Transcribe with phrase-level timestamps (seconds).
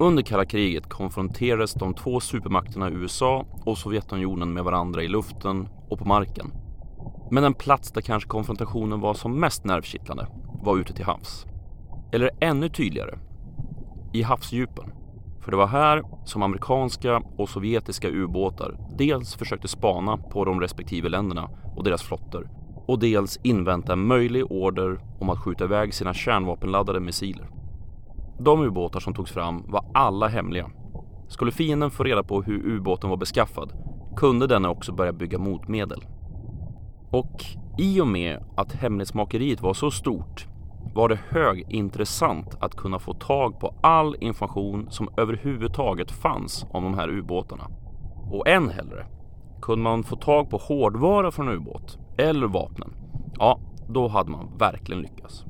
[0.00, 5.98] Under kalla kriget konfronterades de två supermakterna USA och Sovjetunionen med varandra i luften och
[5.98, 6.52] på marken.
[7.30, 10.26] Men den plats där kanske konfrontationen var som mest nervkittlande
[10.62, 11.46] var ute till havs.
[12.12, 13.18] Eller ännu tydligare,
[14.12, 14.92] i havsdjupen.
[15.40, 21.08] För det var här som amerikanska och sovjetiska ubåtar dels försökte spana på de respektive
[21.08, 22.50] länderna och deras flottor
[22.86, 27.57] och dels invänta en möjlig order om att skjuta iväg sina kärnvapenladdade missiler.
[28.38, 30.70] De ubåtar som togs fram var alla hemliga.
[31.28, 33.72] Skulle fienden få reda på hur ubåten var beskaffad
[34.16, 36.04] kunde denna också börja bygga motmedel.
[37.10, 37.44] Och
[37.78, 40.46] i och med att hemlighetsmakeriet var så stort
[40.94, 46.94] var det högintressant att kunna få tag på all information som överhuvudtaget fanns om de
[46.94, 47.68] här ubåtarna.
[48.30, 49.06] Och än hellre,
[49.62, 52.94] kunde man få tag på hårdvara från ubåt eller vapnen,
[53.38, 55.44] ja, då hade man verkligen lyckats.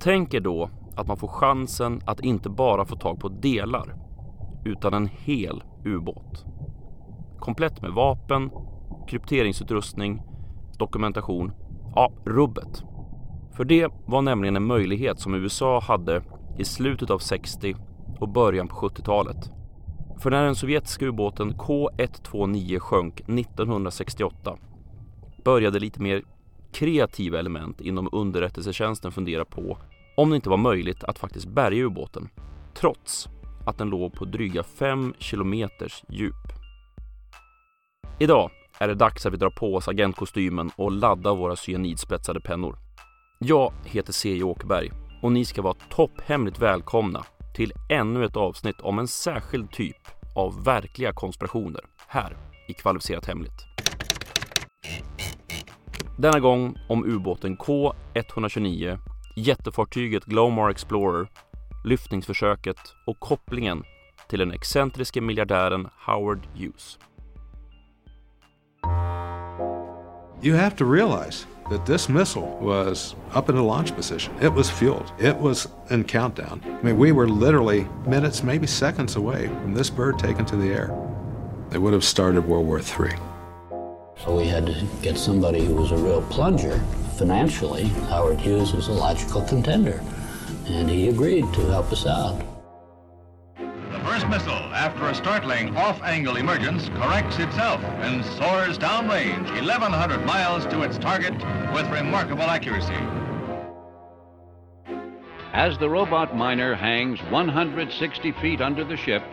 [0.00, 3.94] Tänk er då att man får chansen att inte bara få tag på delar,
[4.64, 6.44] utan en hel ubåt.
[7.38, 8.50] Komplett med vapen,
[9.08, 10.22] krypteringsutrustning,
[10.78, 11.52] dokumentation,
[11.94, 12.82] ja, rubbet.
[13.52, 16.22] För det var nämligen en möjlighet som USA hade
[16.58, 17.76] i slutet av 60
[18.20, 19.50] och början på 70-talet.
[20.18, 24.56] För när den sovjetiska ubåten K129 sjönk 1968
[25.44, 26.22] började lite mer
[26.72, 29.78] kreativa element inom underrättelsetjänsten fundera på
[30.18, 32.28] om det inte var möjligt att faktiskt bärga ubåten
[32.74, 33.28] trots
[33.66, 36.34] att den låg på dryga 5 kilometers djup.
[38.18, 42.76] Idag är det dags att vi drar på oss agentkostymen och laddar våra cyanidspetsade pennor.
[43.38, 44.42] Jag heter C.J.
[44.42, 44.90] Åkerberg
[45.22, 47.24] och ni ska vara topphemligt välkomna
[47.56, 52.36] till ännu ett avsnitt om en särskild typ av verkliga konspirationer här
[52.68, 53.66] i Kvalificerat Hemligt.
[56.16, 58.98] Denna gång om ubåten K129,
[59.42, 61.28] jättefartyget Glomar Explorer,
[61.84, 63.84] lyftningsförsöket och kopplingen
[64.28, 66.98] till den excentriske miljardären Howard Hughes.
[70.42, 74.34] You have to realize that this missile was up in the launch position.
[74.42, 75.12] It was fueled.
[75.18, 76.60] It was in countdown.
[76.64, 80.72] I mean, we were literally minutes, maybe seconds away from this bird taken to the
[80.72, 80.90] air.
[81.70, 83.18] They would have started World War III.
[84.24, 86.80] So we had to get somebody who was a real plunger
[87.18, 87.84] financially.
[88.08, 90.00] Howard Hughes was a logical contender,
[90.68, 92.40] and he agreed to help us out.
[93.58, 100.64] The first missile, after a startling off-angle emergence, corrects itself and soars downrange 1,100 miles
[100.66, 101.34] to its target
[101.74, 102.94] with remarkable accuracy.
[105.52, 109.24] As the robot miner hangs 160 feet under the ship,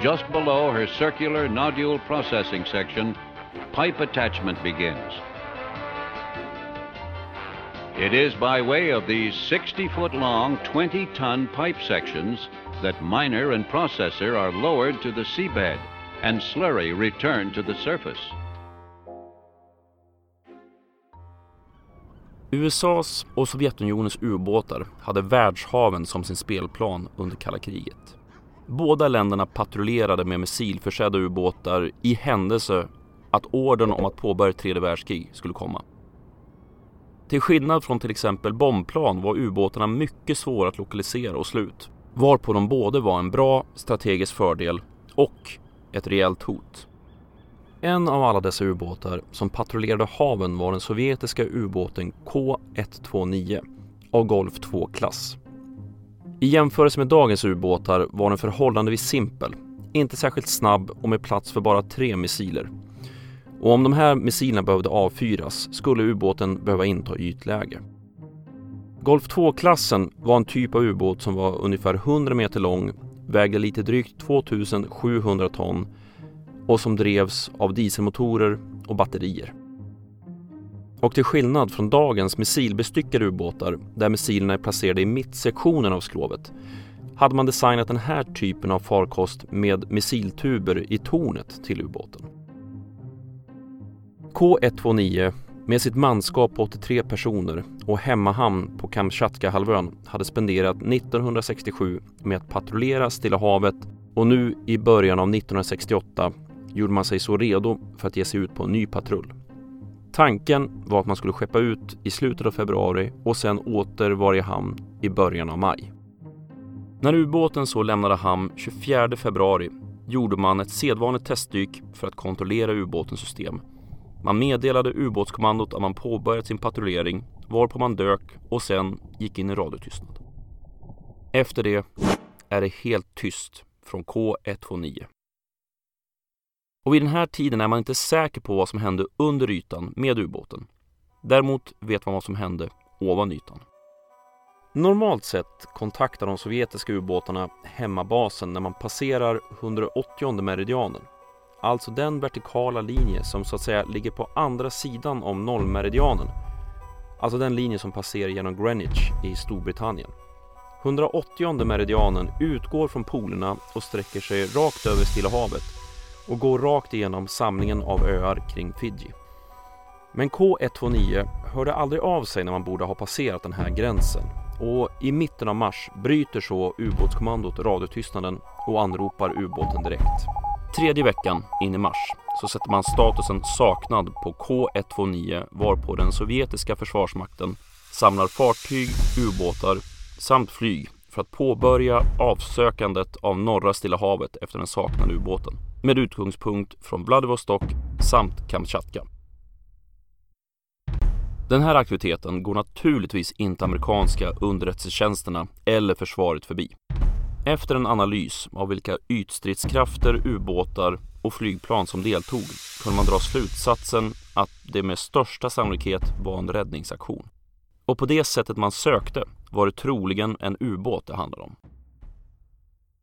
[0.00, 3.14] just below her circular nodule processing section,
[3.72, 5.12] pipe attachment begins.
[7.98, 12.48] It is by way of these 60 foot long, 20 ton pipe sections
[12.82, 15.78] that miner and processor are lowered to the seabed
[16.22, 18.20] and slurry returned to the surface.
[22.50, 28.16] USAs och Sovjetunionens ubåtar hade världshaven som sin spelplan under kalla kriget.
[28.66, 32.88] Båda länderna patrullerade med missilförsedda ubåtar i händelse
[33.30, 35.82] att ordern om att påbörja ett tredje världskrig skulle komma.
[37.28, 42.52] Till skillnad från till exempel bombplan var ubåtarna mycket svåra att lokalisera och slut, varpå
[42.52, 44.80] de både var en bra strategisk fördel
[45.14, 45.58] och
[45.92, 46.88] ett rejält hot.
[47.80, 53.60] En av alla dessa ubåtar som patrullerade haven var den sovjetiska ubåten K129
[54.10, 55.36] av Golf 2-klass.
[56.40, 59.54] I jämförelse med dagens ubåtar var den förhållandevis simpel,
[59.92, 62.70] inte särskilt snabb och med plats för bara tre missiler.
[63.60, 67.78] Och om de här missilerna behövde avfyras skulle ubåten behöva inta ytläge.
[69.00, 72.92] Golf 2-klassen var en typ av ubåt som var ungefär 100 meter lång,
[73.28, 75.86] vägde lite drygt 2700 ton
[76.66, 79.54] och som drevs av dieselmotorer och batterier.
[81.00, 86.52] Och till skillnad från dagens missilbestyckade ubåtar där missilerna är placerade i mittsektionen av skrovet
[87.16, 92.22] hade man designat den här typen av farkost med missiltuber i tornet till ubåten.
[94.36, 95.32] K129
[95.66, 102.48] med sitt manskap på 83 personer och hemmahamn på Kamchatka-halvön hade spenderat 1967 med att
[102.48, 103.74] patrullera Stilla havet
[104.14, 106.32] och nu i början av 1968
[106.74, 109.32] gjorde man sig så redo för att ge sig ut på en ny patrull.
[110.12, 114.36] Tanken var att man skulle skeppa ut i slutet av februari och sen åter vara
[114.36, 115.92] i hamn i början av maj.
[117.00, 119.70] När ubåten så lämnade hamn 24 februari
[120.08, 123.60] gjorde man ett sedvanligt testdyk för att kontrollera ubåtens system.
[124.26, 129.50] Man meddelade ubåtskommandot att man påbörjat sin patrullering varpå man dök och sen gick in
[129.50, 130.18] i radiotystnad.
[131.32, 131.86] Efter det
[132.48, 135.04] är det helt tyst från K129.
[136.84, 139.92] Och vid den här tiden är man inte säker på vad som hände under ytan
[139.96, 140.66] med ubåten.
[141.22, 142.68] Däremot vet man vad som hände
[143.00, 143.60] ovan ytan.
[144.74, 151.02] Normalt sett kontaktar de sovjetiska ubåtarna hemmabasen när man passerar 180 meridianen.
[151.66, 156.28] Alltså den vertikala linje som så att säga ligger på andra sidan om nollmeridianen.
[157.20, 160.10] Alltså den linje som passerar genom Greenwich i Storbritannien.
[160.82, 165.62] 180 meridianen utgår från polerna och sträcker sig rakt över Stilla havet
[166.28, 169.12] och går rakt igenom samlingen av öar kring Fiji.
[170.12, 174.22] Men K129 hörde aldrig av sig när man borde ha passerat den här gränsen
[174.60, 180.26] och i mitten av mars bryter så ubåtskommandot radiotystnaden och anropar ubåten direkt.
[180.74, 181.96] Tredje veckan in i mars
[182.40, 187.56] så sätter man statusen saknad på K129 varpå den sovjetiska försvarsmakten
[187.92, 189.78] samlar fartyg, ubåtar
[190.18, 195.98] samt flyg för att påbörja avsökandet av norra Stilla havet efter den saknade ubåten med
[195.98, 197.62] utgångspunkt från Vladivostok
[198.00, 199.02] samt Kamchatka.
[201.48, 206.68] Den här aktiviteten går naturligtvis inte amerikanska underrättelsetjänsterna eller försvaret förbi.
[207.48, 212.42] Efter en analys av vilka ytstridskrafter, ubåtar och flygplan som deltog
[212.82, 217.28] kunde man dra slutsatsen att det med största sannolikhet var en räddningsaktion.
[217.84, 221.56] Och på det sättet man sökte var det troligen en ubåt det handlade om.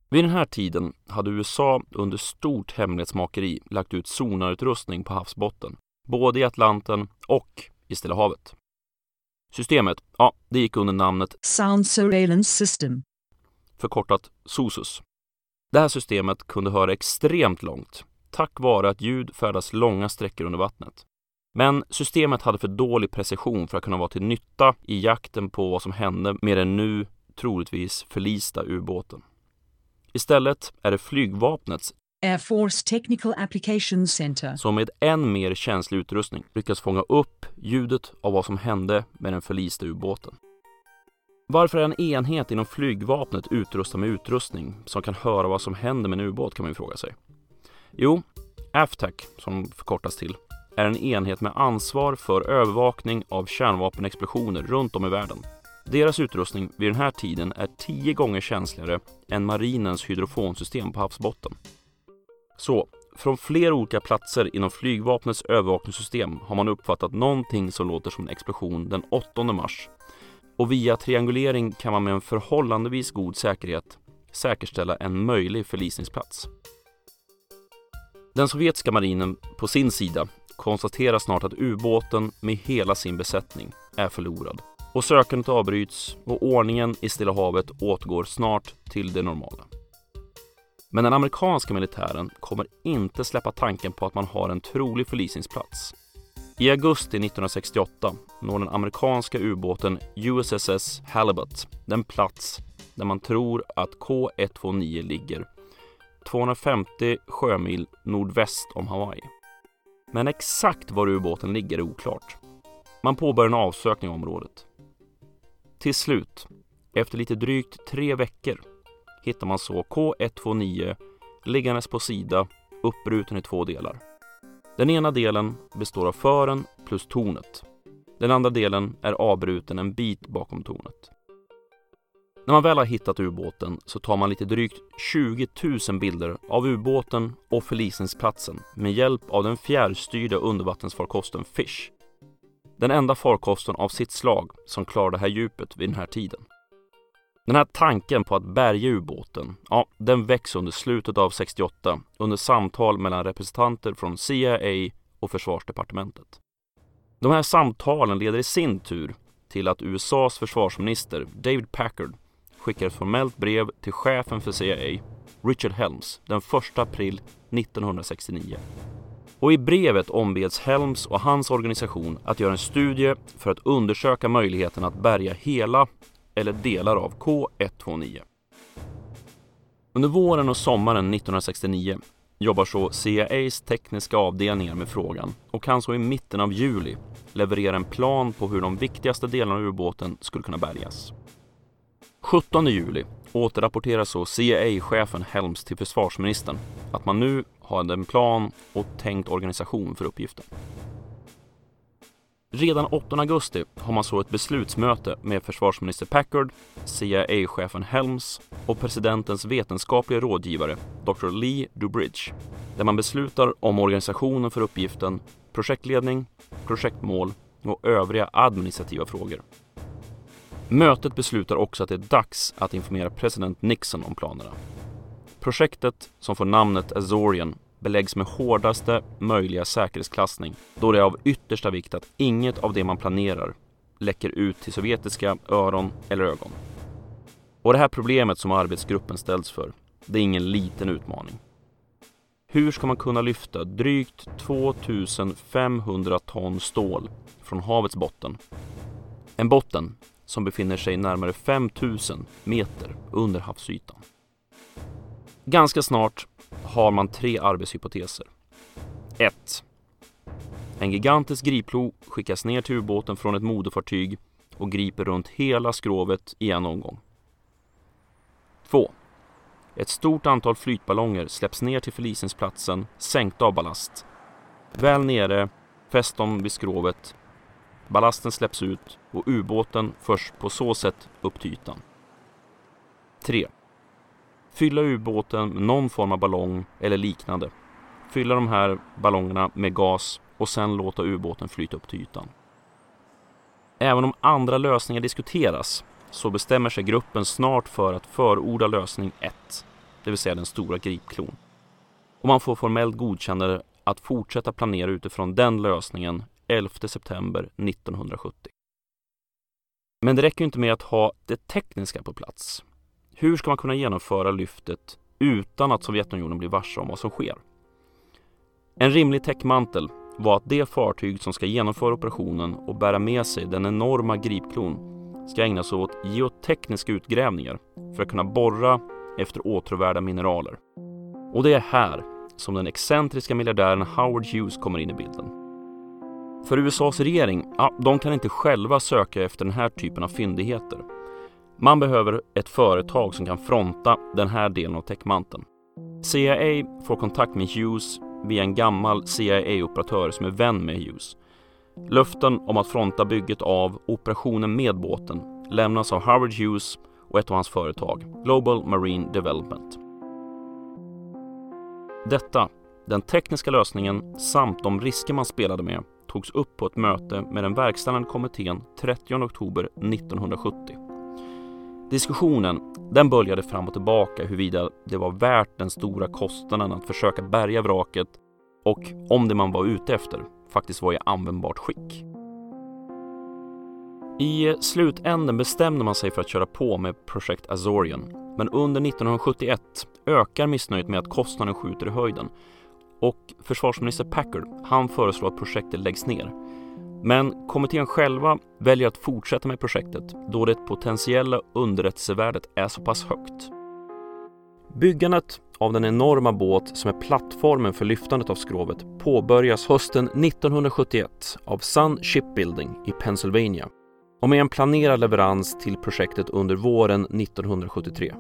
[0.10, 6.40] Vid den här tiden hade USA under stort hemlighetsmakeri lagt ut sonarutrustning på havsbotten, både
[6.40, 8.56] i Atlanten och i Stilla havet.
[9.56, 13.04] Systemet, ja, det gick under namnet Sound Surveillance System,
[13.78, 15.02] förkortat SOSUS.
[15.72, 20.60] Det här systemet kunde höra extremt långt tack vare att ljud färdas långa sträckor under
[20.60, 21.06] vattnet.
[21.56, 25.70] Men systemet hade för dålig precision för att kunna vara till nytta i jakten på
[25.70, 27.06] vad som hände med den nu
[27.36, 29.22] troligtvis förlista ubåten.
[30.14, 31.94] Istället är det flygvapnets
[32.26, 38.14] Air Force Technical Applications Center, som med än mer känslig utrustning lyckas fånga upp ljudet
[38.22, 40.36] av vad som hände med den förlista ubåten.
[41.54, 46.10] Varför är en enhet inom flygvapnet utrustad med utrustning som kan höra vad som händer
[46.10, 47.14] med en ubåt kan man ju fråga sig.
[47.92, 48.22] Jo,
[48.74, 50.38] AFTAC, som förkortas till,
[50.78, 55.38] är en enhet med ansvar för övervakning av kärnvapenexplosioner runt om i världen.
[55.86, 61.52] Deras utrustning vid den här tiden är tio gånger känsligare än marinens hydrofonsystem på havsbotten.
[62.58, 68.24] Så, från flera olika platser inom flygvapnets övervakningssystem har man uppfattat någonting som låter som
[68.24, 69.90] en explosion den 8 mars.
[70.58, 73.98] Och via triangulering kan man med en förhållandevis god säkerhet
[74.32, 76.48] säkerställa en möjlig förlisningsplats.
[78.36, 84.10] Den sovjetiska marinen på sin sida konstaterar snart att ubåten med hela sin besättning är
[84.10, 84.62] förlorad
[84.94, 89.66] och sökandet avbryts och ordningen i Stilla havet återgår snart till det normala.
[90.90, 95.94] Men den amerikanska militären kommer inte släppa tanken på att man har en trolig förlisningsplats.
[96.60, 102.60] I augusti 1968 når den amerikanska ubåten USSS Halibut den plats
[102.96, 105.46] där man tror att K129 ligger
[106.32, 109.22] 250 sjömil nordväst om Hawaii.
[110.12, 112.38] Men exakt var ubåten ligger är oklart.
[113.04, 114.66] Man påbörjar en avsökning av området.
[115.80, 116.48] Till slut,
[116.96, 118.62] efter lite drygt tre veckor,
[119.24, 120.96] hittar man så K129
[121.46, 122.48] liggandes på sida,
[122.84, 124.13] uppbruten i två delar.
[124.78, 127.64] Den ena delen består av fören plus tornet.
[128.20, 131.12] Den andra delen är avbruten en bit bakom tornet.
[132.46, 134.78] När man väl har hittat ubåten så tar man lite drygt
[135.14, 135.48] 20
[135.90, 141.92] 000 bilder av ubåten och förlisningsplatsen med hjälp av den fjärrstyrda undervattensfarkosten Fish.
[142.78, 146.42] Den enda farkosten av sitt slag som klarar det här djupet vid den här tiden.
[147.46, 152.38] Den här tanken på att bärga ubåten, ja, den väcks under slutet av 68 under
[152.38, 156.40] samtal mellan representanter från CIA och försvarsdepartementet.
[157.20, 159.14] De här samtalen leder i sin tur
[159.50, 162.16] till att USAs försvarsminister David Packard
[162.58, 165.02] skickar ett formellt brev till chefen för CIA,
[165.42, 167.22] Richard Helms, den 1 april
[167.52, 168.58] 1969.
[169.40, 174.30] Och i brevet ombeds Helms och hans organisation att göra en studie för att undersöka
[174.30, 175.88] möjligheten att bärga hela
[176.36, 178.22] eller delar av K129.
[179.94, 181.98] Under våren och sommaren 1969
[182.40, 186.98] jobbar så CIAs tekniska avdelningar med frågan och kan så i mitten av juli
[187.34, 191.14] leverera en plan på hur de viktigaste delarna av ubåten skulle kunna bärgas.
[192.22, 196.58] 17 juli återrapporterar så CIA-chefen Helms till försvarsministern
[196.92, 200.46] att man nu har en plan och tänkt organisation för uppgiften.
[202.56, 206.52] Redan 8 augusti har man så ett beslutsmöte med försvarsminister Packard,
[206.86, 211.30] CIA-chefen Helms och presidentens vetenskapliga rådgivare Dr.
[211.30, 212.34] Lee Dubridge
[212.78, 215.20] där man beslutar om organisationen för uppgiften,
[215.54, 216.26] projektledning,
[216.66, 217.34] projektmål
[217.64, 219.42] och övriga administrativa frågor.
[220.70, 224.52] Mötet beslutar också att det är dags att informera president Nixon om planerna.
[225.40, 231.70] Projektet, som får namnet Azorian, beläggs med hårdaste möjliga säkerhetsklassning då det är av yttersta
[231.70, 233.54] vikt att inget av det man planerar
[234.00, 236.52] läcker ut till sovjetiska öron eller ögon.
[237.62, 239.72] Och det här problemet som arbetsgruppen ställs för,
[240.06, 241.40] det är ingen liten utmaning.
[242.52, 247.10] Hur ska man kunna lyfta drygt 2500 ton stål
[247.44, 248.38] från havets botten?
[249.36, 253.98] En botten som befinner sig närmare 5000 meter under havsytan.
[255.46, 256.28] Ganska snart
[256.74, 258.28] har man tre arbetshypoteser.
[259.18, 259.64] 1.
[260.80, 264.18] En gigantisk griplo skickas ner till ubåten från ett moderfartyg
[264.58, 267.00] och griper runt hela skrovet i en omgång.
[268.68, 268.92] 2.
[269.76, 274.06] Ett stort antal flytballonger släpps ner till förlisningsplatsen sänkta av ballast.
[274.74, 275.50] Väl nere
[275.90, 277.16] fäst de vid skrovet.
[277.88, 281.82] Ballasten släpps ut och ubåten förs på så sätt upp till ytan.
[283.26, 283.48] 3.
[284.54, 287.50] Fylla ubåten med någon form av ballong eller liknande.
[288.12, 292.30] Fylla de här ballongerna med gas och sen låta ubåten flyta upp till ytan.
[293.80, 299.66] Även om andra lösningar diskuteras så bestämmer sig gruppen snart för att förorda lösning 1,
[300.04, 301.36] det vill säga den stora gripklon.
[302.22, 308.52] Och man får formellt godkännande att fortsätta planera utifrån den lösningen 11 september 1970.
[310.02, 312.64] Men det räcker inte med att ha det tekniska på plats.
[313.16, 317.36] Hur ska man kunna genomföra lyftet utan att Sovjetunionen blir varse om vad som sker?
[318.76, 323.46] En rimlig täckmantel var att det fartyg som ska genomföra operationen och bära med sig
[323.46, 324.78] den enorma gripklon
[325.28, 327.60] ska ägna sig åt geotekniska utgrävningar
[327.96, 328.80] för att kunna borra
[329.20, 330.58] efter åtråvärda mineraler.
[331.34, 332.04] Och det är här
[332.38, 335.26] som den excentriska miljardären Howard Hughes kommer in i bilden.
[336.46, 340.93] För USAs regering, ja, de kan inte själva söka efter den här typen av fyndigheter.
[341.58, 345.44] Man behöver ett företag som kan fronta den här delen av täckmanteln.
[346.02, 351.18] CIA får kontakt med Hughes via en gammal CIA-operatör som är vän med Hughes.
[351.90, 356.80] Löften om att fronta bygget av operationen med båten lämnas av Howard Hughes
[357.10, 359.80] och ett av hans företag, Global Marine Development.
[362.10, 362.50] Detta,
[362.88, 367.44] den tekniska lösningen samt de risker man spelade med togs upp på ett möte med
[367.44, 370.93] den verkställande kommittén 30 oktober 1970.
[371.94, 372.60] Diskussionen
[372.92, 377.62] den böljade fram och tillbaka huruvida det var värt den stora kostnaden att försöka bärga
[377.62, 378.08] vraket
[378.66, 380.20] och om det man var ute efter
[380.50, 382.04] faktiskt var i användbart skick.
[384.20, 388.02] I slutänden bestämde man sig för att köra på med projekt Azorian
[388.38, 389.62] men under 1971
[390.06, 392.30] ökar missnöjet med att kostnaden skjuter i höjden
[393.02, 396.43] och försvarsminister Packard han föreslår att projektet läggs ner
[397.04, 403.04] men kommittén själva väljer att fortsätta med projektet då det potentiella underrättelsevärdet är så pass
[403.04, 403.50] högt.
[404.76, 411.38] Byggandet av den enorma båt som är plattformen för lyftandet av skrovet påbörjas hösten 1971
[411.46, 413.68] av Sun Shipbuilding i Pennsylvania
[414.22, 418.14] och med en planerad leverans till projektet under våren 1973.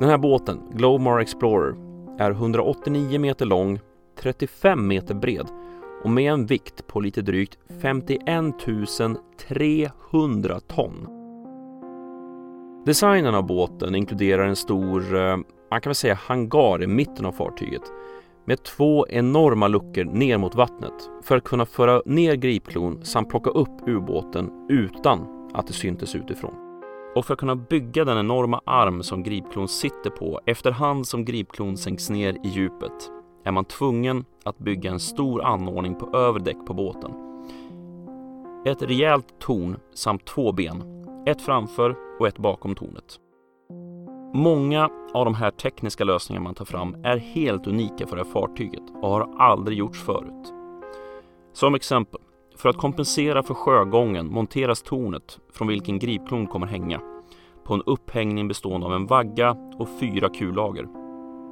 [0.00, 1.74] Den här båten, Glomar Explorer,
[2.18, 3.80] är 189 meter lång,
[4.18, 5.46] 35 meter bred
[6.04, 8.54] och med en vikt på lite drygt 51
[9.48, 11.08] 300 ton.
[12.86, 15.36] Designen av båten inkluderar en stor, eh,
[15.70, 17.82] man kan väl säga hangar i mitten av fartyget
[18.44, 23.50] med två enorma luckor ner mot vattnet för att kunna föra ner gripklon samt plocka
[23.50, 26.54] upp ubåten utan att det syntes utifrån.
[27.14, 31.76] Och för att kunna bygga den enorma arm som gripklon sitter på efterhand som gripklon
[31.76, 33.10] sänks ner i djupet
[33.46, 37.10] är man tvungen att bygga en stor anordning på övre däck på båten.
[38.66, 43.20] Ett rejält torn samt två ben, ett framför och ett bakom tornet.
[44.34, 48.32] Många av de här tekniska lösningarna man tar fram är helt unika för det här
[48.32, 50.52] fartyget och har aldrig gjorts förut.
[51.52, 52.20] Som exempel,
[52.56, 57.00] för att kompensera för sjögången monteras tornet från vilken gripklon kommer hänga
[57.64, 60.86] på en upphängning bestående av en vagga och fyra kullager.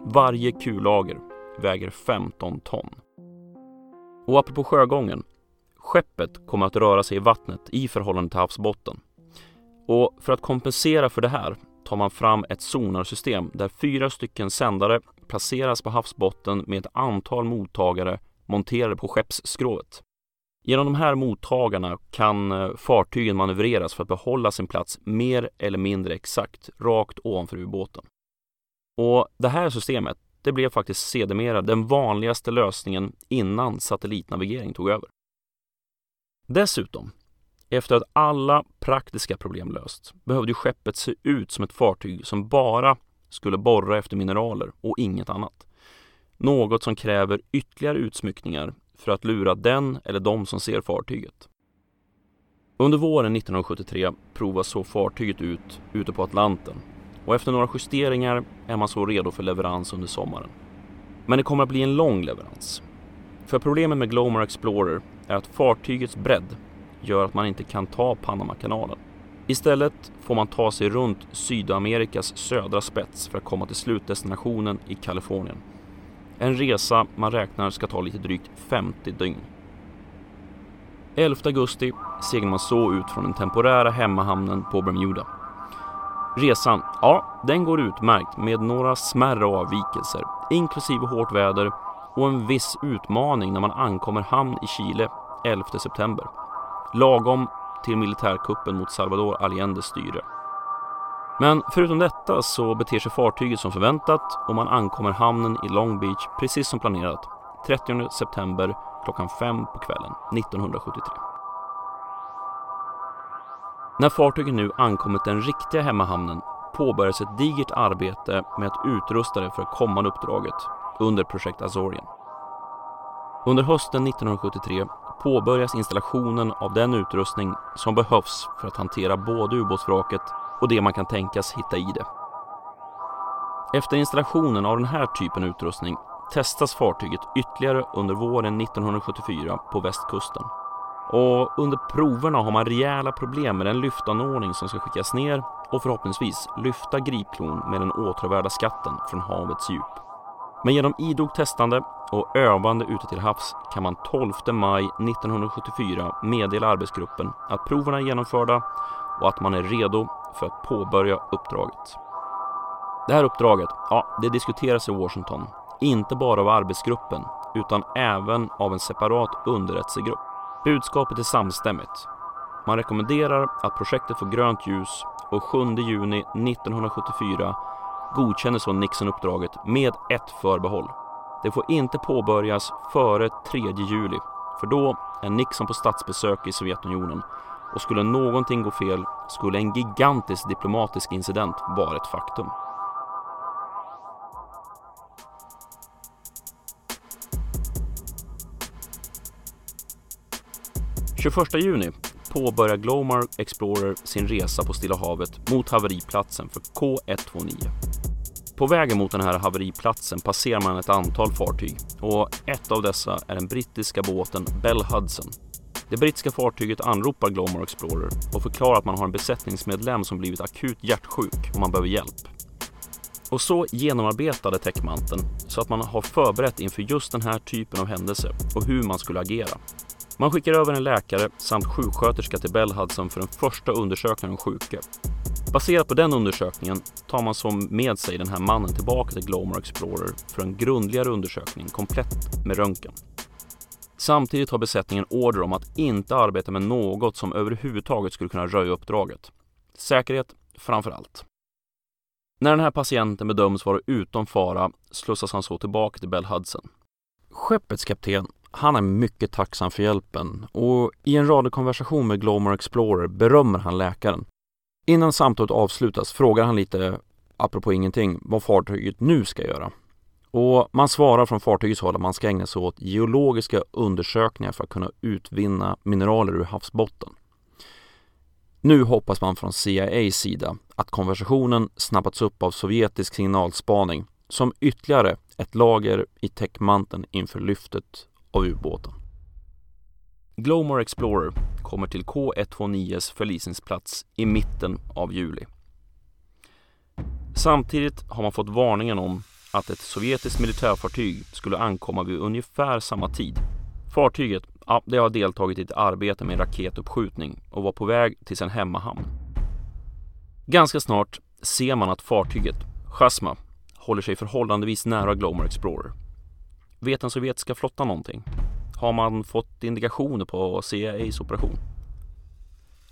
[0.05, 2.95] Varje kullager väger 15 ton.
[4.27, 5.23] Och apropå sjögången.
[5.77, 9.01] Skeppet kommer att röra sig i vattnet i förhållande till havsbotten.
[9.89, 14.51] Och för att kompensera för det här tar man fram ett sonarsystem där fyra stycken
[14.51, 20.03] sändare placeras på havsbotten med ett antal mottagare monterade på skeppsskrovet.
[20.67, 25.79] Genom de här mottagarna kan eh, fartygen manövreras för att behålla sin plats mer eller
[25.79, 28.05] mindre exakt rakt ovanför ubåten.
[28.97, 35.09] Och det här systemet, det blev faktiskt sedermera den vanligaste lösningen innan satellitnavigering tog över.
[36.47, 37.11] Dessutom,
[37.71, 42.97] efter att alla praktiska problem lösts, behövde skeppet se ut som ett fartyg som bara
[43.29, 45.67] skulle borra efter mineraler och inget annat.
[46.37, 51.49] Något som kräver ytterligare utsmyckningar för att lura den eller de som ser fartyget.
[52.77, 56.77] Under våren 1973 provas så fartyget ut ute på Atlanten
[57.25, 60.49] och efter några justeringar är man så redo för leverans under sommaren.
[61.27, 62.83] Men det kommer att bli en lång leverans.
[63.47, 66.57] För problemet med Glomar Explorer är att fartygets bredd
[67.01, 68.99] gör att man inte kan ta Panamakanalen.
[69.47, 74.95] Istället får man ta sig runt Sydamerikas södra spets för att komma till slutdestinationen i
[74.95, 75.57] Kalifornien.
[76.39, 79.41] En resa man räknar ska ta lite drygt 50 dygn.
[81.17, 85.27] 11 augusti seglar man så ut från den temporära hemmahamnen på Bermuda.
[86.37, 91.73] Resan, ja, den går utmärkt med några smärre avvikelser, inklusive hårt väder
[92.15, 95.09] och en viss utmaning när man ankommer hamn i Chile
[95.45, 96.27] 11 september.
[96.93, 97.47] Lagom
[97.85, 100.21] till militärkuppen mot Salvador Allendes styre.
[101.41, 105.99] Men förutom detta så beter sig fartyget som förväntat och man ankommer hamnen i Long
[105.99, 107.29] Beach precis som planerat
[107.67, 108.75] 30 september
[109.05, 111.34] klockan fem på kvällen 1973.
[113.99, 116.41] När fartyget nu ankommit den riktiga hemmahamnen
[116.75, 120.55] påbörjas ett digert arbete med att utrusta det för det kommande uppdraget
[121.01, 122.07] under projekt Azorian.
[123.47, 124.87] Under hösten 1973
[125.23, 130.23] påbörjas installationen av den utrustning som behövs för att hantera både ubåtsvraket
[130.61, 132.05] och det man kan tänkas hitta i det.
[133.79, 135.97] Efter installationen av den här typen av utrustning
[136.33, 140.43] testas fartyget ytterligare under våren 1974 på västkusten.
[141.09, 145.83] Och under proverna har man rejäla problem med den lyftanordning som ska skickas ner och
[145.83, 150.05] förhoppningsvis lyfta gripklon med den åtråvärda skatten från havets djup.
[150.65, 156.67] Men genom idogt testande och övande ute till havs kan man 12 maj 1974 meddela
[156.67, 158.63] arbetsgruppen att proverna är genomförda
[159.21, 161.99] och att man är redo för att påbörja uppdraget.
[163.09, 165.47] Det här uppdraget, ja, det diskuteras i Washington,
[165.81, 167.25] inte bara av arbetsgruppen
[167.55, 170.34] utan även av en separat underrättelsegrupp.
[170.65, 172.09] Budskapet är samstämmigt.
[172.67, 177.57] Man rekommenderar att projektet får grönt ljus och 7 juni 1974
[178.15, 180.91] godkänner så Nixon-uppdraget med ett förbehåll.
[181.43, 184.19] Det får inte påbörjas före 3 juli,
[184.61, 187.23] för då är Nixon på statsbesök i Sovjetunionen
[187.75, 192.47] och skulle någonting gå fel skulle en gigantisk diplomatisk incident vara ett faktum.
[201.25, 201.91] –21 juni
[202.33, 207.69] påbörjar Glomar Explorer sin resa på Stilla havet mot haveriplatsen för K129.
[208.57, 213.19] På vägen mot den här haveriplatsen passerar man ett antal fartyg och ett av dessa
[213.29, 215.31] är den brittiska båten Bell Hudson
[215.89, 220.41] det brittiska fartyget anropar Glomar Explorer och förklarar att man har en besättningsmedlem som blivit
[220.41, 222.29] akut hjärtsjuk och man behöver hjälp.
[223.31, 227.87] Och så genomarbetade täckmanteln så att man har förberett inför just den här typen av
[227.87, 229.59] händelse och hur man skulle agera.
[230.19, 234.81] Man skickar över en läkare samt sjuksköterska till Bellhudson för den första undersökningen av sjuke.
[235.53, 239.59] Baserat på den undersökningen tar man som med sig den här mannen tillbaka till Glomar
[239.59, 242.93] Explorer för en grundligare undersökning komplett med röntgen.
[243.97, 248.73] Samtidigt har besättningen order om att inte arbeta med något som överhuvudtaget skulle kunna röja
[248.73, 249.33] uppdraget.
[249.75, 251.25] Säkerhet framför allt.
[252.41, 256.69] När den här patienten bedöms vara utom fara slussas han så tillbaka till Bell Hudson.
[257.31, 263.07] Skeppets kapten, han är mycket tacksam för hjälpen och i en radiokonversation med Glomar Explorer
[263.07, 264.25] berömmer han läkaren.
[264.87, 266.99] Innan samtalet avslutas frågar han lite,
[267.37, 269.71] apropå ingenting, vad fartyget nu ska göra.
[270.31, 274.65] Och man svarar från fartygets håll att man ska ägna sig åt geologiska undersökningar för
[274.65, 277.09] att kunna utvinna mineraler ur havsbotten.
[278.61, 285.17] Nu hoppas man från CIAs sida att konversationen snappats upp av sovjetisk signalspaning som ytterligare
[285.39, 288.93] ett lager i täckmanteln inför lyftet av ubåten.
[290.37, 295.45] Glomar Explorer kommer till K129s förlisningsplats i mitten av juli.
[297.37, 303.09] Samtidigt har man fått varningen om att ett sovjetiskt militärfartyg skulle ankomma vid ungefär samma
[303.09, 303.39] tid.
[303.95, 308.37] Fartyget ja, det har deltagit i ett arbete med raketuppskjutning och var på väg till
[308.37, 309.05] sin hemmahamn.
[310.47, 313.37] Ganska snart ser man att fartyget, Chasma,
[313.77, 316.04] håller sig förhållandevis nära Glomar Explorer.
[316.85, 318.23] Vet den sovjetiska flottan någonting?
[318.85, 321.59] har man fått indikationer på CIAs operation.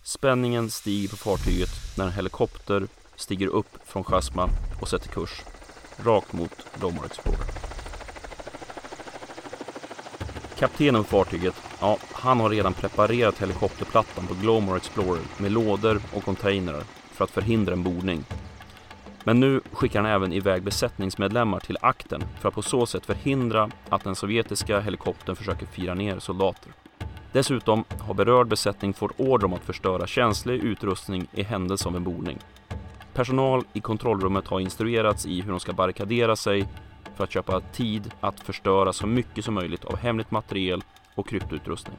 [0.02, 4.48] Spänningen stiger på fartyget när en helikopter stiger upp från Chasma
[4.80, 5.42] och sätter kurs
[5.96, 7.46] rakt mot Glomar Explorer.
[10.58, 16.24] Kaptenen på fartyget, ja, han har redan preparerat helikopterplattan på Glomar Explorer med lådor och
[16.24, 18.24] containrar för att förhindra en bordning.
[19.24, 23.70] Men nu skickar han även iväg besättningsmedlemmar till akten för att på så sätt förhindra
[23.88, 26.72] att den sovjetiska helikoptern försöker fira ner soldater.
[27.32, 32.04] Dessutom har berörd besättning fått order om att förstöra känslig utrustning i händelse av en
[32.04, 32.38] bordning.
[33.14, 36.68] Personal i kontrollrummet har instruerats i hur de ska barrikadera sig
[37.16, 40.82] för att köpa tid att förstöra så mycket som möjligt av hemligt materiel
[41.14, 41.96] och kryptoutrustning.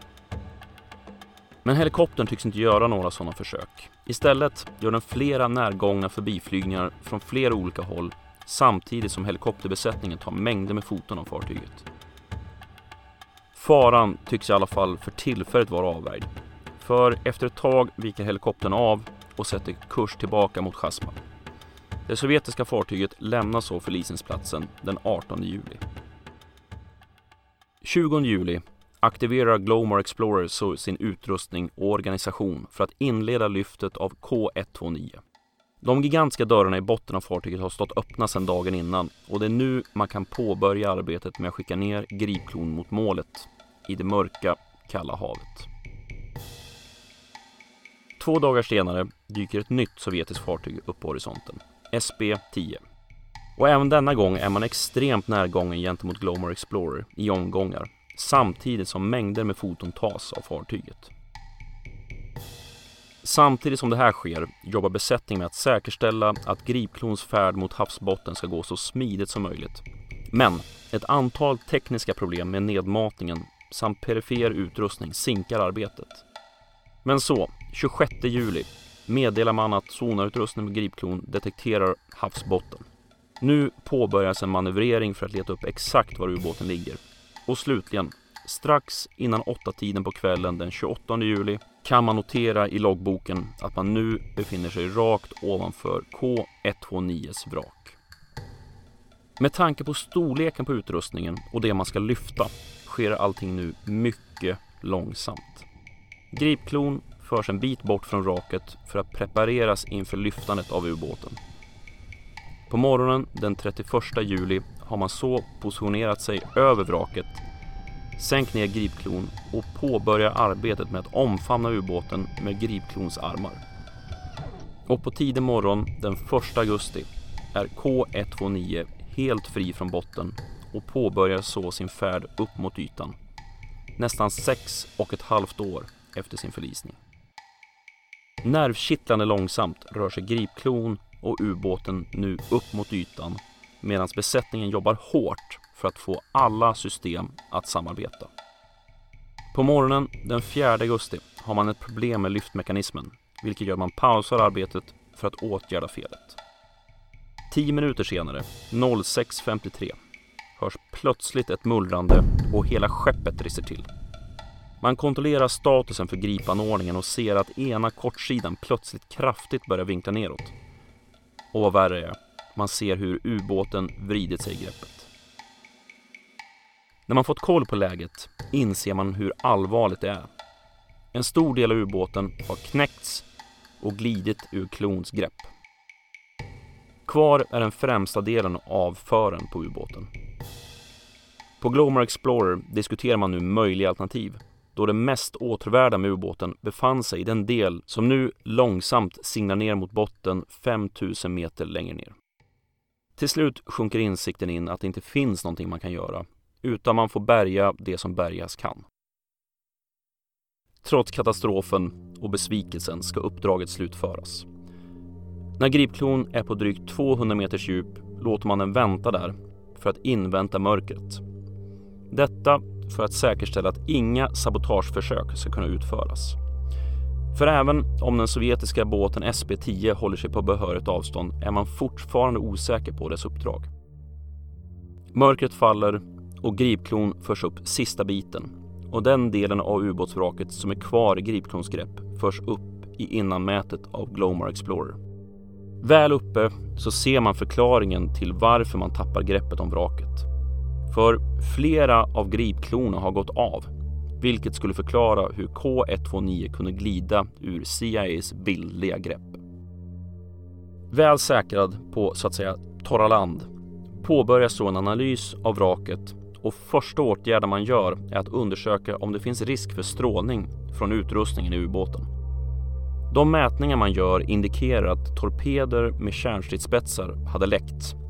[1.63, 3.89] Men helikoptern tycks inte göra några sådana försök.
[4.05, 8.13] Istället gör den flera närgångna förbiflygningar från flera olika håll
[8.45, 11.85] samtidigt som helikopterbesättningen tar mängder med foton av fartyget.
[13.55, 16.25] Faran tycks i alla fall för tillfället vara avvärjd.
[16.79, 21.11] För efter ett tag viker helikoptern av och sätter kurs tillbaka mot Chasma.
[22.07, 25.77] Det sovjetiska fartyget lämnar så förlisningsplatsen den 18 juli.
[27.81, 28.61] 20 juli
[29.03, 35.19] aktiverar Glomar Explorer så sin utrustning och organisation för att inleda lyftet av K129.
[35.79, 39.45] De gigantiska dörrarna i botten av fartyget har stått öppna sedan dagen innan och det
[39.45, 43.47] är nu man kan påbörja arbetet med att skicka ner gripklon mot målet
[43.87, 44.55] i det mörka,
[44.89, 45.67] kalla havet.
[48.23, 51.59] Två dagar senare dyker ett nytt sovjetiskt fartyg upp på horisonten,
[51.91, 52.75] SB-10.
[53.57, 59.09] Och även denna gång är man extremt närgången gentemot Glomar Explorer i omgångar samtidigt som
[59.09, 61.09] mängder med foton tas av fartyget.
[63.23, 68.35] Samtidigt som det här sker jobbar besättningen med att säkerställa att Gripklons färd mot havsbotten
[68.35, 69.81] ska gå så smidigt som möjligt.
[70.31, 70.59] Men
[70.91, 73.37] ett antal tekniska problem med nedmatningen
[73.71, 76.07] samt perifer utrustning sinkar arbetet.
[77.03, 78.63] Men så, 26 juli
[79.05, 82.83] meddelar man att sonarutrustningen med Gripklon detekterar havsbotten.
[83.41, 86.95] Nu påbörjas en manövrering för att leta upp exakt var ubåten ligger.
[87.45, 88.11] Och slutligen,
[88.45, 93.75] strax innan åtta tiden på kvällen den 28 juli kan man notera i loggboken att
[93.75, 97.89] man nu befinner sig rakt ovanför K129s vrak.
[99.39, 102.47] Med tanke på storleken på utrustningen och det man ska lyfta
[102.85, 105.65] sker allting nu mycket långsamt.
[106.31, 111.31] Gripklon förs en bit bort från vraket för att prepareras inför lyftandet av ubåten.
[112.69, 113.87] På morgonen den 31
[114.21, 114.61] juli
[114.93, 117.25] har man så positionerat sig över vraket,
[118.19, 123.51] sänkt ner gripklon och påbörjar arbetet med att omfamna ubåten med gripklons armar.
[124.87, 127.03] Och på tidig morgon den 1 augusti
[127.55, 130.33] är K129 helt fri från botten
[130.73, 133.15] och påbörjar så sin färd upp mot ytan.
[133.97, 135.83] Nästan sex och ett halvt år
[136.15, 136.95] efter sin förlisning.
[138.43, 143.37] Nervkittlande långsamt rör sig gripklon och ubåten nu upp mot ytan
[143.83, 148.27] medan besättningen jobbar hårt för att få alla system att samarbeta.
[149.55, 153.11] På morgonen den 4 augusti har man ett problem med lyftmekanismen
[153.43, 154.83] vilket gör att man pausar arbetet
[155.15, 156.37] för att åtgärda felet.
[157.51, 158.41] 10 minuter senare,
[158.71, 159.91] 06.53,
[160.59, 163.87] hörs plötsligt ett mullrande och hela skeppet rister till.
[164.81, 170.51] Man kontrollerar statusen för gripanordningen och ser att ena kortsidan plötsligt kraftigt börjar vinkla neråt.
[171.53, 172.13] Och vad värre är,
[172.55, 175.07] man ser hur ubåten vridit sig i greppet.
[177.05, 180.25] När man fått koll på läget inser man hur allvarligt det är.
[181.13, 183.23] En stor del av ubåten har knäckts
[183.81, 185.33] och glidit ur klons grepp.
[187.07, 190.07] Kvar är den främsta delen av fören på ubåten.
[191.61, 194.37] På Glomar Explorer diskuterar man nu möjliga alternativ
[194.73, 199.55] då det mest återvärda med ubåten befann sig i den del som nu långsamt singlar
[199.55, 202.13] ner mot botten 5000 meter längre ner.
[203.23, 206.25] Till slut sjunker insikten in att det inte finns någonting man kan göra
[206.61, 208.83] utan man får bärga det som bärgas kan.
[210.83, 214.45] Trots katastrofen och besvikelsen ska uppdraget slutföras.
[215.59, 219.35] När gripklon är på drygt 200 meters djup låter man den vänta där
[219.75, 221.19] för att invänta mörkret.
[222.11, 222.61] Detta
[222.95, 226.42] för att säkerställa att inga sabotageförsök ska kunna utföras.
[227.37, 232.39] För även om den sovjetiska båten SB-10 håller sig på behörigt avstånd är man fortfarande
[232.39, 233.63] osäker på dess uppdrag.
[235.13, 236.01] Mörkret faller
[236.41, 238.51] och gripklon förs upp sista biten
[238.91, 243.81] och den delen av ubåtsvraket som är kvar i Gripklons grepp förs upp i innanmätet
[243.91, 244.95] av Glomar Explorer.
[245.83, 250.19] Väl uppe så ser man förklaringen till varför man tappar greppet om vraket.
[250.95, 251.19] För
[251.55, 253.65] flera av gripklorna har gått av
[254.23, 259.21] vilket skulle förklara hur K129 kunde glida ur CIAs bildliga grepp.
[260.91, 263.43] Väl säkrad på så att säga torra land
[264.03, 269.11] påbörjas så en analys av vraket och första åtgärden man gör är att undersöka om
[269.11, 272.01] det finns risk för strålning från utrustningen i ubåten.
[273.13, 278.02] De mätningar man gör indikerar att torpeder med kärnstridsspetsar hade läckt.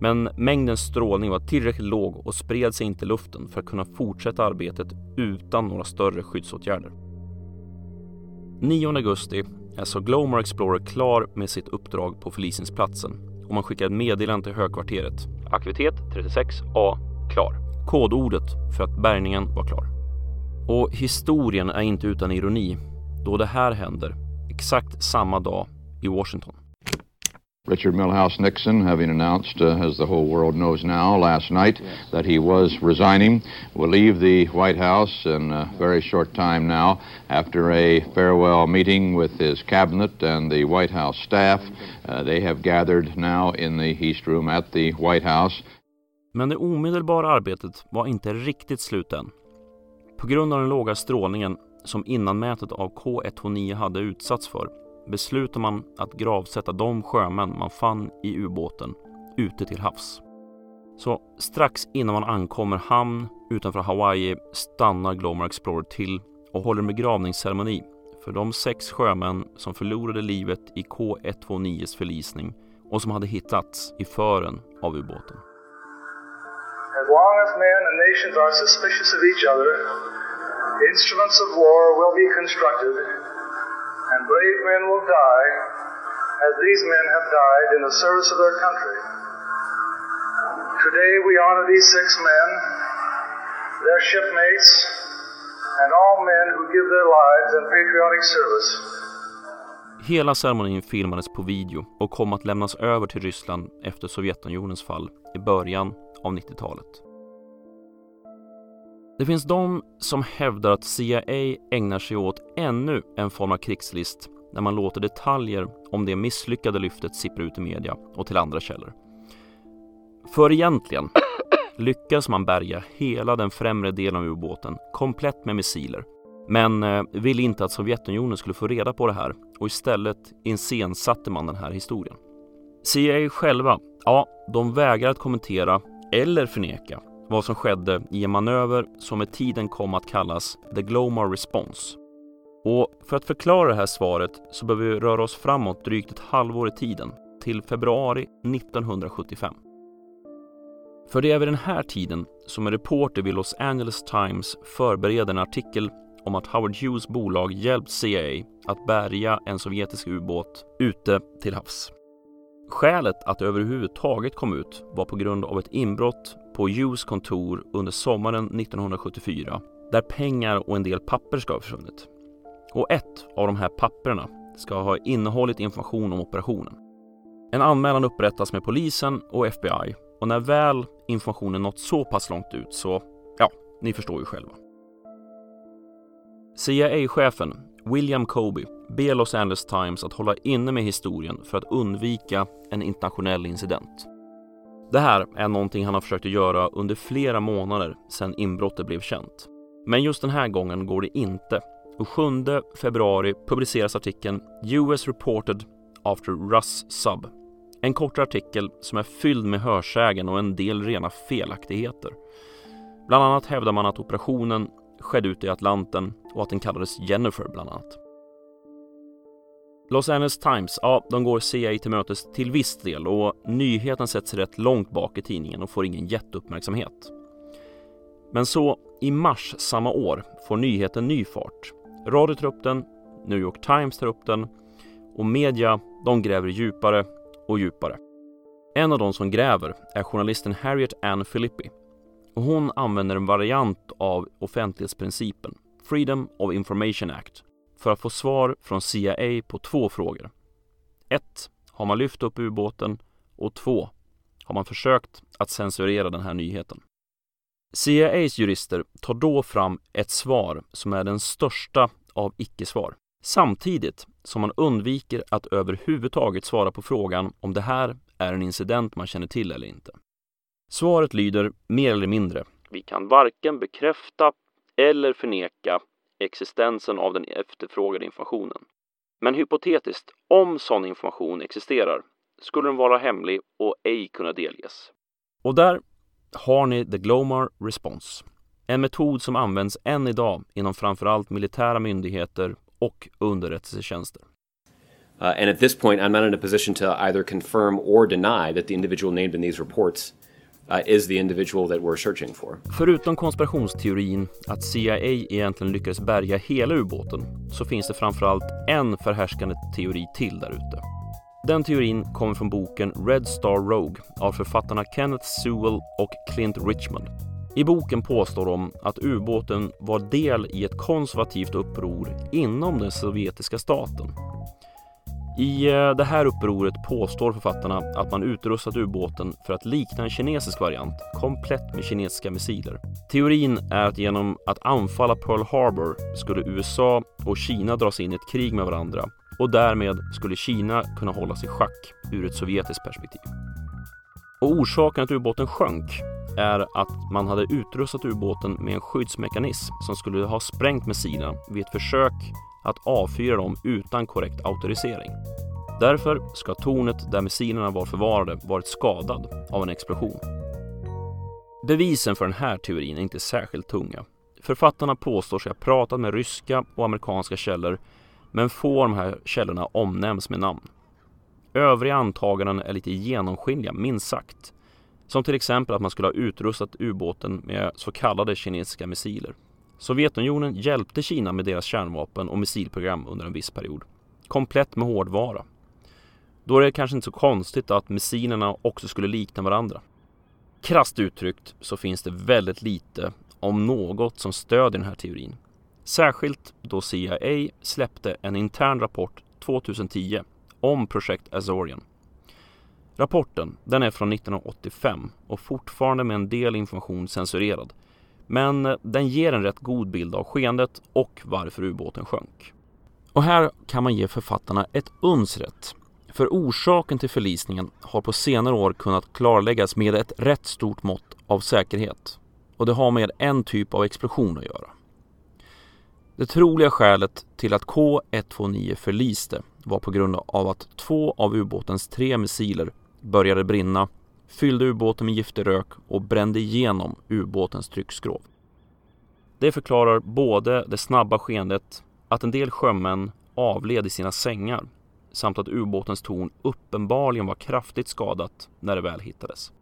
[0.00, 3.84] Men mängden strålning var tillräckligt låg och spred sig inte i luften för att kunna
[3.84, 6.92] fortsätta arbetet utan några större skyddsåtgärder.
[8.60, 9.44] 9 augusti
[9.76, 13.12] är så Glomar Explorer klar med sitt uppdrag på förlisningsplatsen
[13.48, 15.26] och man skickar ett meddelande till högkvarteret.
[15.50, 16.98] Aktivitet 36A
[17.32, 17.54] klar.
[17.86, 19.86] Kodordet för att bärgningen var klar.
[20.68, 22.76] Och historien är inte utan ironi
[23.24, 24.14] då det här händer
[24.50, 25.66] exakt samma dag
[26.02, 26.54] i Washington.
[27.66, 31.80] Richard Milhouse Nixon, having announced, uh, as the whole world knows now, last night
[32.12, 33.42] that he was resigning,
[33.74, 39.16] will leave the White House in a very short time now after a farewell meeting
[39.16, 41.60] with his cabinet and the White House staff.
[42.04, 45.62] Uh, they have gathered now in the East Room at the White House.
[46.34, 49.30] Men det omedelbara arbetet var inte riktigt slut än.
[50.18, 55.84] På grund av den låga strålningen som innanmätet av K129 hade utsatts för beslutar man
[55.98, 58.94] att gravsätta de sjömän man fann i ubåten
[59.36, 60.22] ute till havs.
[60.98, 66.20] Så strax innan man ankommer hamn utanför Hawaii stannar Glomar Explorer till
[66.52, 67.84] och håller en begravningsceremoni
[68.24, 72.54] för de sex sjömän som förlorade livet i K129s förlisning
[72.90, 75.36] och som hade hittats i fören av ubåten.
[77.00, 79.70] As long as men and nations are suspicious of each other,
[80.92, 82.94] instruments of war will be constructed
[84.12, 85.50] and brave men will die
[86.46, 88.98] as these men have died in the service of their country.
[90.86, 92.48] Today we honor these six men,
[93.86, 94.68] their shipmates,
[95.82, 98.68] and all men who give their lives in patriotic service.
[100.08, 105.10] Hela ceremonin filmades på video och kom att lämnas över till Ryssland efter Sovjetunionens fall
[105.34, 107.05] i början av 90-talet.
[109.18, 111.22] Det finns de som hävdar att CIA
[111.70, 116.78] ägnar sig åt ännu en form av krigslist när man låter detaljer om det misslyckade
[116.78, 118.92] lyftet sippra ut i media och till andra källor.
[120.34, 121.08] För egentligen
[121.78, 126.04] lyckas man bärga hela den främre delen av ubåten komplett med missiler
[126.48, 131.30] men eh, ville inte att Sovjetunionen skulle få reda på det här och istället iscensatte
[131.30, 132.16] man den här historien.
[132.82, 135.80] CIA själva, ja, de vägrar att kommentera
[136.12, 140.82] eller förneka vad som skedde i en manöver som med tiden kom att kallas The
[140.82, 141.96] Glomar Response.
[142.64, 146.18] Och för att förklara det här svaret så behöver vi röra oss framåt drygt ett
[146.18, 147.12] halvår i tiden,
[147.42, 149.54] till februari 1975.
[151.08, 155.30] För det är vid den här tiden som en reporter vid Los Angeles Times förbereder
[155.30, 155.90] en artikel
[156.24, 161.92] om att Howard Hughes bolag hjälpt CIA att bärga en sovjetisk ubåt ute till havs.
[162.68, 167.64] Skälet att det överhuvudtaget kom ut var på grund av ett inbrott på Hughes kontor
[167.72, 169.60] under sommaren 1974
[169.92, 172.08] där pengar och en del papper ska ha försvunnit.
[172.74, 176.74] Och ett av de här papperna ska ha innehållit information om operationen.
[177.52, 182.54] En anmälan upprättas med polisen och FBI och när väl informationen nått så pass långt
[182.54, 183.02] ut så,
[183.38, 183.50] ja,
[183.82, 184.52] ni förstår ju själva.
[186.56, 192.46] CIA-chefen William Kobe ber Los Angeles Times att hålla inne med historien för att undvika
[192.70, 194.15] en internationell incident.
[194.92, 199.00] Det här är någonting han har försökt att göra under flera månader sedan inbrottet blev
[199.00, 199.48] känt.
[199.86, 201.60] Men just den här gången går det inte.
[201.98, 202.22] Och 7
[202.80, 205.64] februari publiceras artikeln US reported
[206.02, 207.26] after Russ sub.
[207.82, 212.10] En kortare artikel som är fylld med hörsägen och en del rena felaktigheter.
[213.08, 214.68] Bland annat hävdar man att operationen
[215.00, 218.05] skedde ute i Atlanten och att den kallades Jennifer bland annat.
[219.90, 224.34] Los Angeles Times, ja, de går CIA till mötes till viss del och nyheten sätts
[224.34, 227.12] rätt långt bak i tidningen och får ingen jätteuppmärksamhet.
[228.32, 231.72] Men så i mars samma år får nyheten ny fart.
[232.06, 232.84] Radio tar upp den,
[233.26, 234.46] New York Times tar upp den
[235.16, 237.04] och media, de gräver djupare
[237.48, 237.96] och djupare.
[238.74, 241.70] En av de som gräver är journalisten Harriet Ann Filippi
[242.34, 245.54] och hon använder en variant av offentlighetsprincipen,
[245.88, 247.44] Freedom of Information Act,
[247.86, 250.30] för att få svar från CIA på två frågor.
[251.08, 251.50] 1.
[251.70, 252.98] Har man lyft upp ubåten?
[253.36, 253.88] Och 2.
[254.44, 256.80] Har man försökt att censurera den här nyheten?
[257.72, 262.96] CIAs jurister tar då fram ett svar som är den största av icke-svar.
[263.22, 268.96] Samtidigt som man undviker att överhuvudtaget svara på frågan om det här är en incident
[268.96, 269.92] man känner till eller inte.
[270.70, 272.44] Svaret lyder mer eller mindre.
[272.70, 274.32] Vi kan varken bekräfta
[274.76, 275.80] eller förneka
[276.18, 278.64] existensen av den efterfrågade informationen.
[279.20, 282.02] Men hypotetiskt, om sån information existerar,
[282.42, 284.92] skulle den vara hemlig och ej kunna delges.
[285.42, 285.80] Och där
[286.34, 288.24] har ni The Glomar Response.
[288.66, 294.22] En metod som används än idag inom framförallt militära myndigheter och underrättelsetjänster.
[295.20, 298.52] Uh, and at this point, I'm not in a position to either confirm or deny
[298.52, 300.12] that the individual named in these reports
[300.70, 302.58] Uh, is the individual that we're searching for.
[302.78, 309.54] Förutom konspirationsteorin att CIA egentligen lyckades bärga hela ubåten så finns det framförallt en förhärskande
[309.76, 310.82] teori till där ute.
[311.46, 317.08] Den teorin kommer från boken Red Star Rogue av författarna Kenneth Sewell och Clint Richmond.
[317.56, 323.58] I boken påstår de att ubåten var del i ett konservativt uppror inom den sovjetiska
[323.58, 324.12] staten.
[325.38, 330.10] I eh, det här upproret påstår författarna att man utrustat ubåten för att likna en
[330.10, 332.80] kinesisk variant, komplett med kinesiska missiler.
[333.10, 338.14] Teorin är att genom att anfalla Pearl Harbor skulle USA och Kina dras in i
[338.14, 339.04] ett krig med varandra
[339.38, 343.20] och därmed skulle Kina kunna hållas i schack ur ett sovjetiskt perspektiv.
[344.40, 345.90] Och orsaken att ubåten sjönk
[346.36, 351.62] är att man hade utrustat ubåten med en skyddsmekanism som skulle ha sprängt missilerna vid
[351.62, 352.12] ett försök
[352.64, 355.10] att avfyra dem utan korrekt autorisering.
[355.80, 360.18] Därför ska tornet där missilerna var förvarade varit skadad av en explosion.
[361.66, 364.04] Bevisen för den här teorin är inte särskilt tunga.
[364.42, 367.78] Författarna påstår sig ha pratat med ryska och amerikanska källor
[368.30, 370.60] men få av de här källorna omnämns med namn.
[371.54, 374.52] Övriga antaganden är lite genomskinliga, minst sagt.
[375.06, 379.34] Som till exempel att man skulle ha utrustat ubåten med så kallade kinesiska missiler.
[379.78, 383.82] Sovjetunionen hjälpte Kina med deras kärnvapen och missilprogram under en viss period.
[384.28, 385.44] Komplett med hårdvara.
[386.44, 389.80] Då är det kanske inte så konstigt att missilerna också skulle likna varandra.
[390.62, 395.36] Krasst uttryckt så finns det väldigt lite, om något, som stödjer den här teorin.
[395.84, 400.20] Särskilt då CIA släppte en intern rapport 2010
[400.60, 401.80] om projekt Azorian.
[402.98, 407.72] Rapporten den är från 1985 och fortfarande med en del information censurerad.
[408.26, 412.52] Men eh, den ger en rätt god bild av skeendet och varför ubåten sjönk.
[413.12, 415.74] Och här kan man ge författarna ett uns rätt.
[416.12, 421.16] För orsaken till förlisningen har på senare år kunnat klarläggas med ett rätt stort mått
[421.26, 422.18] av säkerhet.
[422.56, 424.70] Och det har med en typ av explosion att göra.
[426.16, 431.88] Det troliga skälet till att K129 förliste var på grund av att två av ubåtens
[431.88, 432.70] tre missiler
[433.06, 433.88] började brinna,
[434.28, 438.22] fyllde ubåten med giftig rök och brände igenom ubåtens tryckskrov.
[439.38, 444.68] Det förklarar både det snabba skeendet, att en del sjömän avled i sina sängar
[445.12, 449.52] samt att ubåtens torn uppenbarligen var kraftigt skadat när det väl hittades.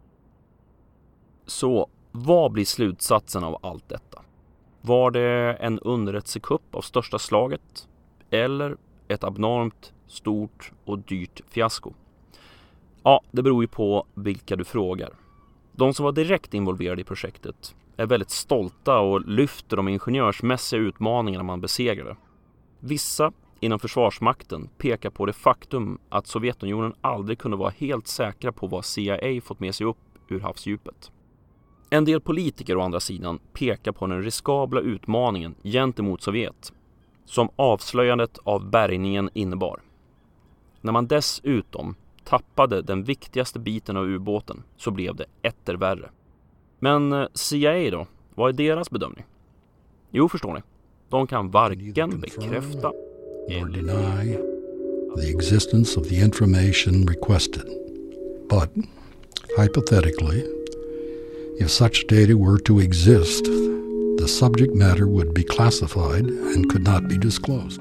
[1.47, 4.23] Så vad blir slutsatsen av allt detta?
[4.81, 7.89] Var det en underrättelsekupp av största slaget?
[8.31, 8.77] Eller
[9.09, 11.93] ett abnormt, stort och dyrt fiasko?
[13.07, 15.11] Ja, det beror ju på vilka du frågar.
[15.73, 21.45] De som var direkt involverade i projektet är väldigt stolta och lyfter de ingenjörsmässiga utmaningarna
[21.45, 22.17] man besegrade.
[22.81, 28.67] Vissa inom Försvarsmakten pekar på det faktum att Sovjetunionen aldrig kunde vara helt säkra på
[28.67, 31.11] vad CIA fått med sig upp ur havsdjupet.
[31.91, 36.73] En del politiker å andra sidan pekar på den riskabla utmaningen gentemot Sovjet
[37.25, 39.81] som avslöjandet av bärgningen innebar.
[40.81, 46.11] När man dessutom tappade den viktigaste biten av ubåten så blev det etter värre.
[46.79, 48.07] Men eh, CIA då?
[48.35, 49.25] Vad är deras bedömning?
[50.11, 50.61] Jo, förstår ni.
[51.09, 52.93] De kan varken bekräfta
[53.49, 54.39] deny
[55.17, 57.67] the existence of the information requested.
[58.49, 58.71] But
[59.57, 60.43] hypothetically,
[61.61, 63.45] if such data were to exist,
[64.19, 67.81] the subject matter would be classified and could not be disclosed.